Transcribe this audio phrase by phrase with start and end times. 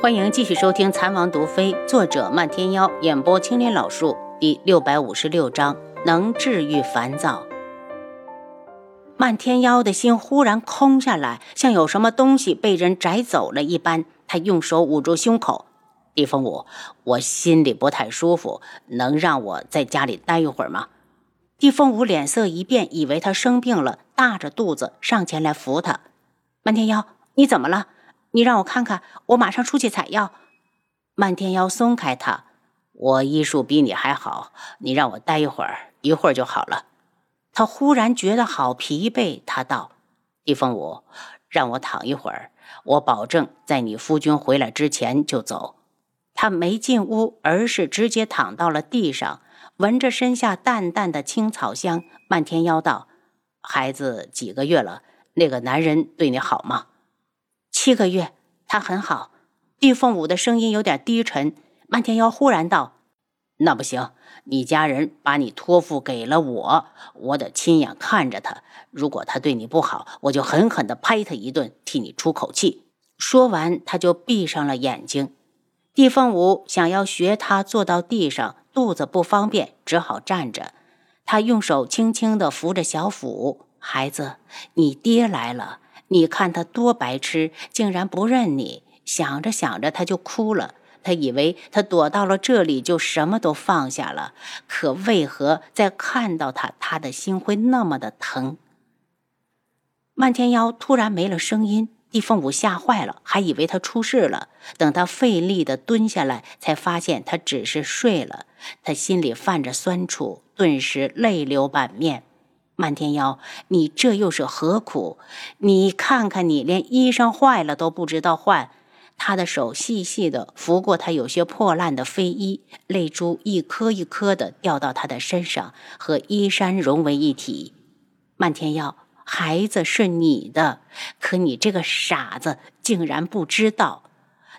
[0.00, 7.46] 欢迎继续收听《残王毒妃》，作者漫天妖，演播青莲老树，第六百五十六章，能治愈烦躁。
[9.16, 14.04] 漫天妖的心忽然空下来，像有什么东西被人摘走了一般。
[14.26, 15.66] 他用手捂住胸口。
[16.14, 16.66] 地风舞，
[17.04, 20.88] 我心里不太舒服，能让我在家里待一会儿吗？
[21.56, 26.00] 地风舞脸色一变，以为他生病了，大着肚子上前来扶他。
[26.62, 27.86] 漫天妖，你怎么了？
[28.34, 30.32] 你让我看看，我马上出去采药。
[31.14, 32.46] 漫天妖松开他，
[32.92, 36.86] 我医术比你还好，你让我待一会儿，一会儿就好了。
[37.52, 39.92] 他忽然觉得好疲惫，他道
[40.42, 41.04] ：“地风舞，
[41.48, 42.50] 让我躺一会儿，
[42.84, 45.76] 我保证在你夫君回来之前就走。”
[46.34, 49.42] 他没进屋，而是直接躺到了地上，
[49.76, 52.02] 闻着身下淡淡的青草香。
[52.26, 53.06] 漫天妖道
[53.62, 55.02] ：“孩子几个月了？
[55.34, 56.86] 那个男人对你好吗？”
[57.84, 58.32] 七个月，
[58.66, 59.30] 他很好。
[59.78, 61.54] 地凤舞的声音有点低沉。
[61.86, 62.94] 漫天妖忽然道
[63.60, 64.12] ：“那不行，
[64.44, 68.62] 你家人把你托付给了我，我得亲眼看着他。
[68.90, 72.86] 如果他对你不好，我就狠狠地拍他一顿，替你出口气。”
[73.18, 75.34] 说完，他就闭上了眼睛。
[75.92, 80.72] 地凤舞想要学他坐到地上，肚子不方便，只好站着。
[81.26, 84.36] 他用手轻轻地扶着小腹：“孩子，
[84.72, 85.80] 你爹来了。”
[86.14, 88.84] 你看他多白痴，竟然不认你。
[89.04, 90.76] 想着想着，他就哭了。
[91.02, 94.32] 他以为他躲到了这里就什么都放下了，
[94.68, 98.56] 可为何在看到他，他的心会那么的疼？
[100.14, 104.48] 漫天妖突然没了声音，地凤舞吓坏了，还以为他出事了。
[104.78, 108.46] 等他费力的蹲下来，才发现他只是睡了。
[108.84, 112.22] 他心里泛着酸楚，顿时泪流满面。
[112.76, 115.18] 漫天妖，你这又是何苦？
[115.58, 118.70] 你看看你，连衣裳坏了都不知道换。
[119.16, 127.72] 他的手细细的拂过他有些破烂的飞衣，泪珠一颗一颗的掉到他的身上，和衣衫融为一体。
[128.36, 130.80] 漫天妖，孩子是你的，
[131.20, 134.02] 可你这个傻子竟然不知道。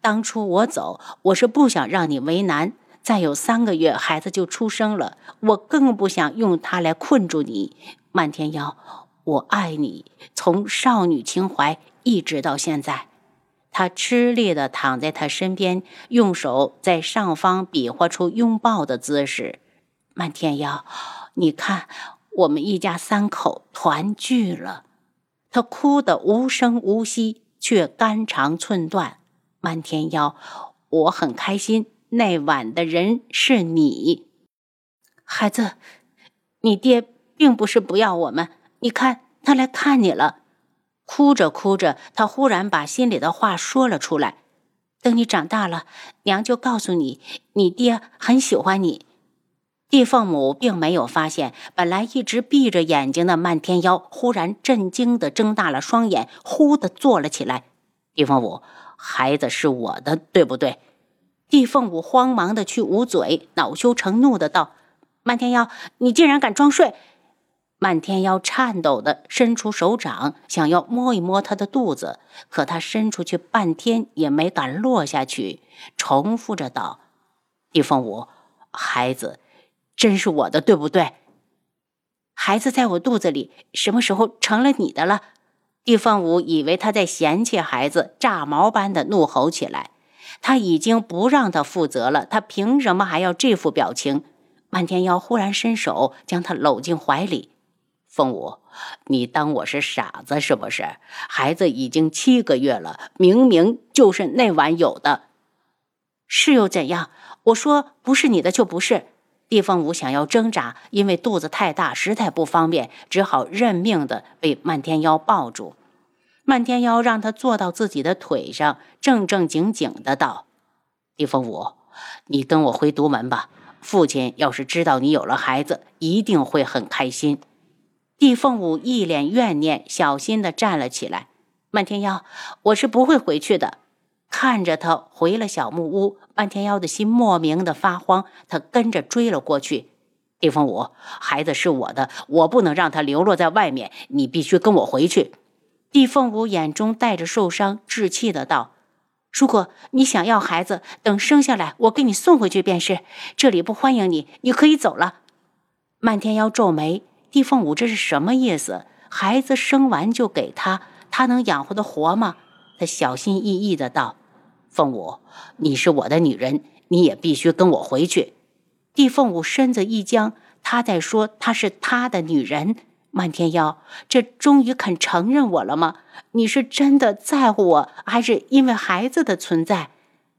[0.00, 2.72] 当初我走，我是不想让你为难。
[3.02, 7.76] 再有三个月，孩子就出生了，我更不想用他来困住你。
[8.12, 8.76] 漫天妖，
[9.22, 13.06] 我爱你，从少女情怀一直到现在。
[13.70, 19.60] 他吃力地躺在他身边，用手在上方比划出拥抱的姿势。
[20.12, 20.84] 漫天妖，
[21.34, 21.88] 你看，
[22.30, 24.84] 我们一家三口团聚了。
[25.50, 29.18] 他哭得无声无息，却肝肠寸断。
[29.60, 30.34] 漫天妖，
[30.88, 34.26] 我很开心，那晚的人是你，
[35.22, 35.74] 孩子，
[36.62, 37.09] 你爹。
[37.40, 40.40] 并不是不要我们，你看他来看你了。
[41.06, 44.34] 哭着哭着，他忽然把心里的话说了出来
[45.00, 45.86] ：“等你长大了，
[46.24, 47.18] 娘就告诉你，
[47.54, 49.06] 你爹很喜欢你。”
[49.88, 57.64] 地凤母并没有发现，本来一直闭着眼睛的漫天妖忽然震惊的睁大了双眼，忽的坐了起来。
[58.14, 58.60] 地凤舞，
[58.98, 60.78] 孩子是我的，对不对？
[61.48, 64.72] 地凤舞慌忙的去捂嘴，恼羞成怒的道
[65.24, 66.92] ：“漫天妖，你竟然敢装睡！”
[67.82, 72.20] 漫天妖颤抖的伸出手掌，想要摸一摸他的肚子，
[72.50, 75.60] 可他伸出去半天也没敢落下去，
[75.96, 77.00] 重复着道
[77.72, 78.28] ：“地凤舞，
[78.70, 79.40] 孩子
[79.96, 81.14] 真是我的，对不对？
[82.34, 85.22] 孩子在我肚子里，什么时候成了你的了？”
[85.82, 89.88] 地凤舞以为他在嫌弃孩子，炸毛般的怒吼起来
[90.42, 94.22] ：“他已经不让他负责了，他凭什么还要这副表情？”
[94.68, 97.50] 漫天妖忽然伸手将他搂进怀里。
[98.10, 98.58] 凤舞，
[99.06, 100.96] 你当我是傻子是不是？
[101.28, 105.22] 孩子已经七个月了，明明就是那晚有的，
[106.26, 107.10] 是又怎样？
[107.44, 109.06] 我说不是你的就不是。
[109.48, 115.76] 地凤舞想要挣扎，因为肚子太大，实在不方便，只好认命的被漫天妖抱住。
[116.42, 120.46] 漫天妖让他坐到自己的腿上，正正经经的道
[121.16, 121.74] ：“地凤舞，
[122.26, 123.48] 你跟我回独门吧。
[123.80, 127.40] 父亲要是知道你有了孩子，一定会很开心。”
[128.20, 131.28] 地凤舞一脸怨念，小心的站了起来。
[131.70, 132.22] 漫天妖，
[132.64, 133.78] 我是不会回去的。
[134.28, 139.86] 看着他回了小木屋，漫天妖的心莫名的发慌，他跟着追了过去。
[140.38, 145.32] 地凤舞，孩子是我的，我不能让他流落在外面，你必须跟我回去。
[145.90, 148.72] 地凤舞眼中带着受伤，稚气的道
[149.32, 153.00] ：“如果你想要孩子，等生下来，我给你送回去便是。
[153.34, 155.20] 这里不欢迎你，你可以走了。”
[156.00, 157.02] 漫天妖皱眉。
[157.30, 158.86] 地凤舞这是什么意思？
[159.08, 162.36] 孩子生完就给他，他能养活的活吗？
[162.78, 164.16] 他小心翼翼的道
[164.70, 165.18] ：“凤舞，
[165.56, 168.34] 你是我的女人，你也必须跟我回去。
[168.94, 170.32] 帝凤舞身子一僵，
[170.62, 172.76] 他在说她是他的女人。
[173.12, 175.96] 漫天妖，这终于肯承认我了吗？
[176.32, 179.90] 你是真的在乎我，还是因为孩子的存在？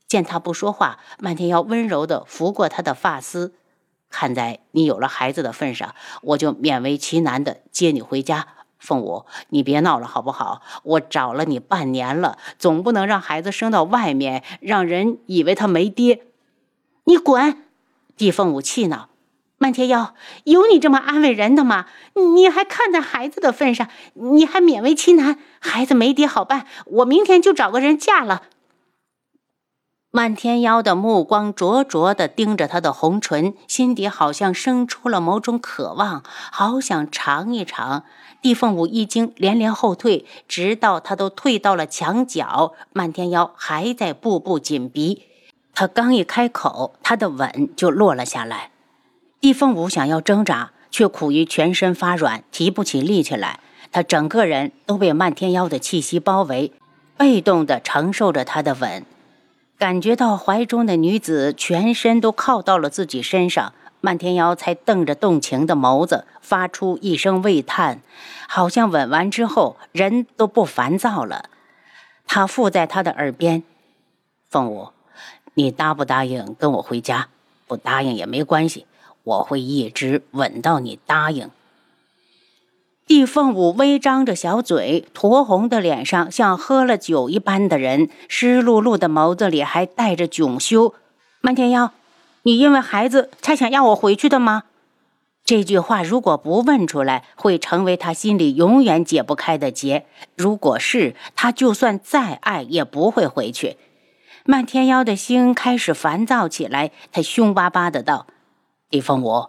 [0.07, 3.53] 见他不说话，漫天妖温柔的拂过他的发丝。
[4.11, 8.47] 看在你有了孩子的份上，我就勉为其难地接你回家。
[8.77, 10.61] 凤舞，你别闹了好不好？
[10.83, 16.23] 我找了你半年了，总不能让孩子生到外面，让人以为他没爹。
[17.03, 17.63] 你滚！
[18.17, 19.09] 帝凤舞气恼。
[19.59, 20.15] 漫天妖，
[20.45, 21.85] 有你这么安慰人的吗？
[22.15, 25.37] 你还看在孩子的份上，你还勉为其难？
[25.59, 28.41] 孩子没爹好办，我明天就找个人嫁了。
[30.13, 36.21] 漫天妖的目光灼灼地盯着他的红唇，心底好像生出了某种渴望，
[36.51, 38.03] 好想尝一尝。
[38.41, 45.23] 帝凤舞一惊，连连后退，直到他都退到了墙角，漫天妖还在步步紧逼。
[45.73, 48.71] 他刚一开口，他的吻就落了下来。
[49.39, 53.61] 帝凤舞想要挣扎，却苦于全身发软，提不起力气来。
[53.93, 56.73] 他整个人都被漫天妖的气息包围，
[57.15, 59.05] 被动地承受着他的吻。
[59.81, 68.03] 感觉到怀中的女子全身都靠到了自己身上，漫天妖才瞪着动情的眸子，发出一声喟叹，
[68.47, 71.49] 好像吻完之后人都不烦躁了。
[72.27, 73.63] 他附在他的耳边
[74.51, 74.89] ：“凤舞，
[75.55, 77.29] 你答不答应跟我回家？
[77.65, 78.85] 不答应也没关系。”
[79.23, 81.49] 我会一直吻到你答应。
[83.11, 90.95] 帝凤舞微张着小嘴，酡红的脸上像喝了酒一般的人，湿漉漉的眸子里还带着窘羞。
[91.41, 91.91] 漫天妖，
[92.43, 94.63] 你因为孩子才想要我回去的吗？
[95.43, 100.05] 这句话如果不问出来，会成为他心里永远解不开的结。
[100.37, 103.75] 如果是，他就算再爱也不会回去。
[104.45, 108.27] 漫天妖的心开始烦躁起来，他凶巴巴的道。
[108.89, 109.47] 李凤舞，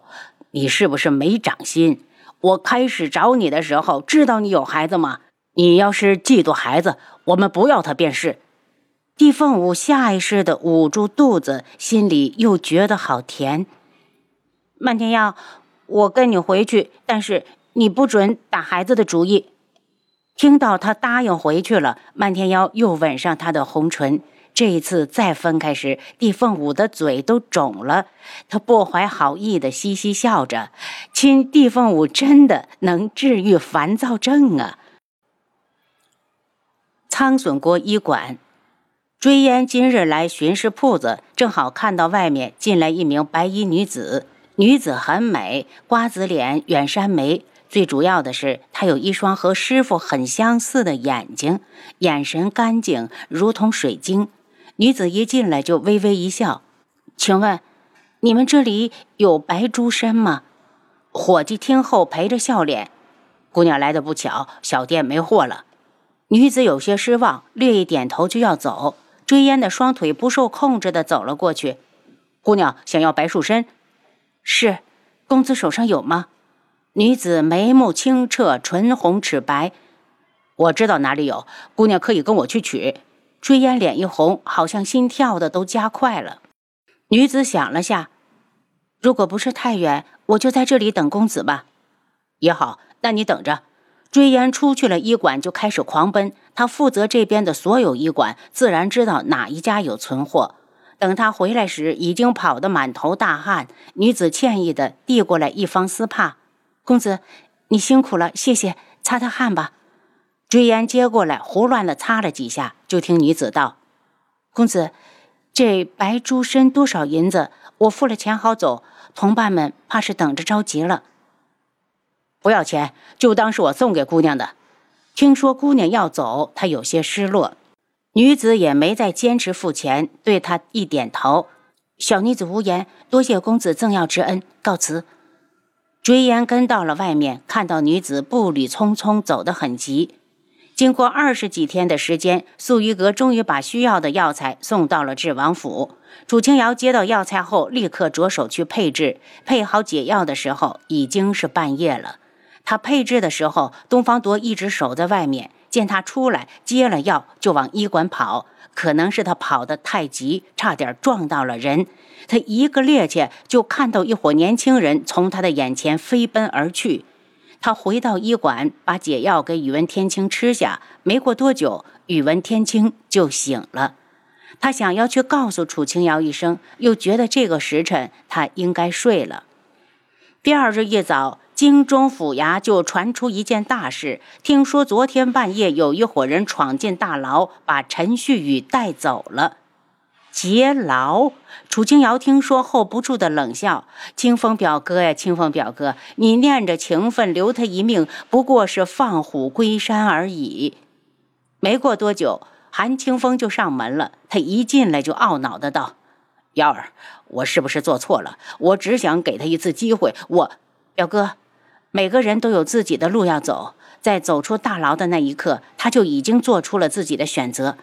[0.51, 2.03] 你是不是没长心？
[2.43, 5.19] 我开始找你的时候，知道你有孩子吗？
[5.55, 8.39] 你要是嫉妒孩子，我们不要他便是。
[9.15, 13.65] 帝凤舞下意识地捂住肚子，心里又觉得好甜。
[14.77, 15.35] 漫天妖，
[15.85, 19.45] 我跟你回去，但是你不准打孩子的主意。
[20.35, 24.19] 听到他答应回去了，漫天妖又吻上他的红唇。
[24.53, 28.05] 这一次再分开时，帝凤舞的嘴都肿了。
[28.47, 30.69] 他不怀好意的嘻嘻笑着，
[31.11, 34.77] 亲帝凤舞真的能治愈烦躁症啊！
[37.09, 38.37] 苍笋国医馆，
[39.19, 44.27] 追烟今日来巡视铺子，正好看到外面进来一名白衣女子。
[44.57, 47.43] 女子很美，瓜子脸，远山眉。
[47.69, 51.59] 最主要的是，她有一双和师傅很相似的眼睛，
[51.99, 54.27] 眼神干净，如同水晶。
[54.77, 56.63] 女子一进来就微微一笑，
[57.15, 57.59] 请问，
[58.21, 60.41] 你们这里有白珠参吗？
[61.11, 62.89] 伙计听后陪着笑脸，
[63.51, 65.65] 姑娘来的不巧，小店没货了。
[66.29, 68.95] 女子有些失望，略一点头就要走。
[69.27, 71.77] 追烟的双腿不受控制的走了过去。
[72.41, 73.65] 姑娘想要白树参，
[74.41, 74.79] 是，
[75.27, 76.25] 公子手上有吗？
[76.93, 79.71] 女子眉目清澈，唇红齿白，
[80.55, 81.45] 我知道哪里有，
[81.75, 82.95] 姑娘可以跟我去取。
[83.43, 86.39] 追烟脸一红，好像心跳的都加快了。
[87.09, 88.09] 女子想了下，
[89.01, 91.65] 如果不是太远，我就在这里等公子吧。
[92.39, 93.63] 也好，那你等着。
[94.09, 96.31] 追烟出去了医馆，就开始狂奔。
[96.55, 100.55] 他负责这边的所有医馆，自然知道哪一家有存货。
[100.97, 103.67] 等他回来时，已经跑得满头大汗。
[103.95, 106.37] 女子歉意的递过来一方丝帕
[106.85, 107.19] ：“公子，
[107.67, 109.73] 你辛苦了，谢谢，擦擦汗吧。”
[110.53, 113.77] 追烟接过来，胡乱的擦了几下，就听女子道
[114.53, 114.91] ：“公子，
[115.51, 117.49] 这白珠参多少银子？
[117.79, 118.83] 我付了钱好走。
[119.15, 121.01] 同伴们怕是等着着急了。
[122.39, 124.51] 不要钱，就当是我送给姑娘的。
[125.15, 127.57] 听说姑娘要走，他有些失落。
[128.11, 131.47] 女子也没再坚持付钱，对他一点头。
[131.97, 135.03] 小女子无言，多谢公子赠药之恩，告辞。
[136.03, 140.13] 追烟跟到了外面，看到女子步履匆匆，走得很急。
[140.83, 145.93] 经过二十几天的时间，素衣阁终于把需要的药材送到了智王府。
[146.27, 149.21] 楚清瑶接到药材后，立刻着手去配制。
[149.45, 152.17] 配好解药的时候，已经是半夜了。
[152.65, 155.51] 他配制的时候，东方铎一直守在外面。
[155.69, 158.45] 见他出来，接了药就往医馆跑。
[158.73, 161.87] 可能是他跑得太急，差点撞到了人。
[162.27, 167.05] 他一个趔趄，就看到一伙年轻人从他的眼前飞奔而去。
[167.63, 170.81] 他回到医馆，把解药给宇文天青吃下。
[171.01, 173.95] 没过多久，宇文天青就醒了。
[174.59, 179.43] 他想要去告诉楚清瑶一声，又觉得这个时辰他应该睡了。
[180.43, 189.55] 第二日一早，京中府衙就传出一件大事，听说昨天半夜有一伙人闯进大牢，把陈旭宇带走了。
[190.33, 191.31] 劫牢！
[191.69, 193.85] 楚清瑶听说后不住的冷笑
[194.17, 200.75] ：“清风表哥呀，清风表哥，你念着情分留他一命，不过是放虎归山而已。”
[201.61, 204.13] 没过多久，韩清风就上门了。
[204.27, 205.93] 他一进来就懊恼的道
[206.55, 206.89] ：“瑶儿，
[207.27, 208.39] 我是不是做错了？
[208.57, 210.15] 我只想给他一次机会。
[210.27, 210.51] 我，
[210.95, 211.33] 表哥，
[211.91, 217.77] 每个人都有自己的路要走，在走出大牢的那一刻，他就已经做出了自己的选择。”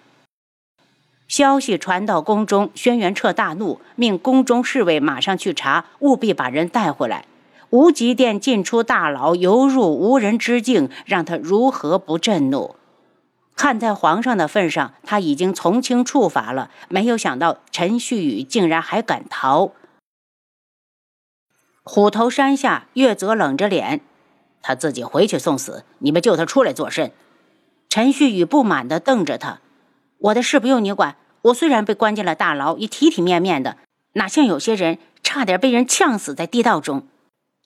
[1.31, 7.25] 消息传到宫中，轩辕彻大怒，命宫中侍卫马上去查，务必把人带回来。
[7.71, 12.75] 无极殿进出大牢，犹入无人之境，让他如何不震怒？
[13.55, 16.69] 看在皇上的份上，他已经从轻处罚了。
[16.89, 19.71] 没有想到陈旭宇竟然还敢逃。
[21.85, 24.01] 虎头山下，月泽冷着脸，
[24.63, 27.13] 他自己回去送死，你们救他出来作甚？
[27.89, 29.61] 陈旭宇不满地瞪着他。
[30.21, 31.17] 我的事不用你管。
[31.43, 33.79] 我虽然被关进了大牢，也体体面面的，
[34.12, 37.07] 哪像有些人差点被人呛死在地道中。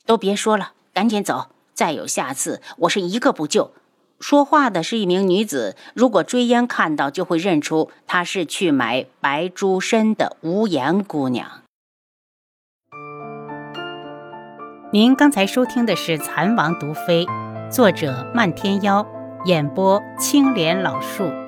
[0.07, 1.49] 都别说了，赶紧走！
[1.73, 3.73] 再有下次，我是一个不救。
[4.21, 11.63] 说话的是一名女子，如果追烟看到，就会认出她是去买白珠参的无言姑娘。
[14.93, 17.27] 您刚才收听的是《蚕王毒妃》，
[17.71, 19.05] 作者漫天妖，
[19.47, 21.44] 演播青莲老树。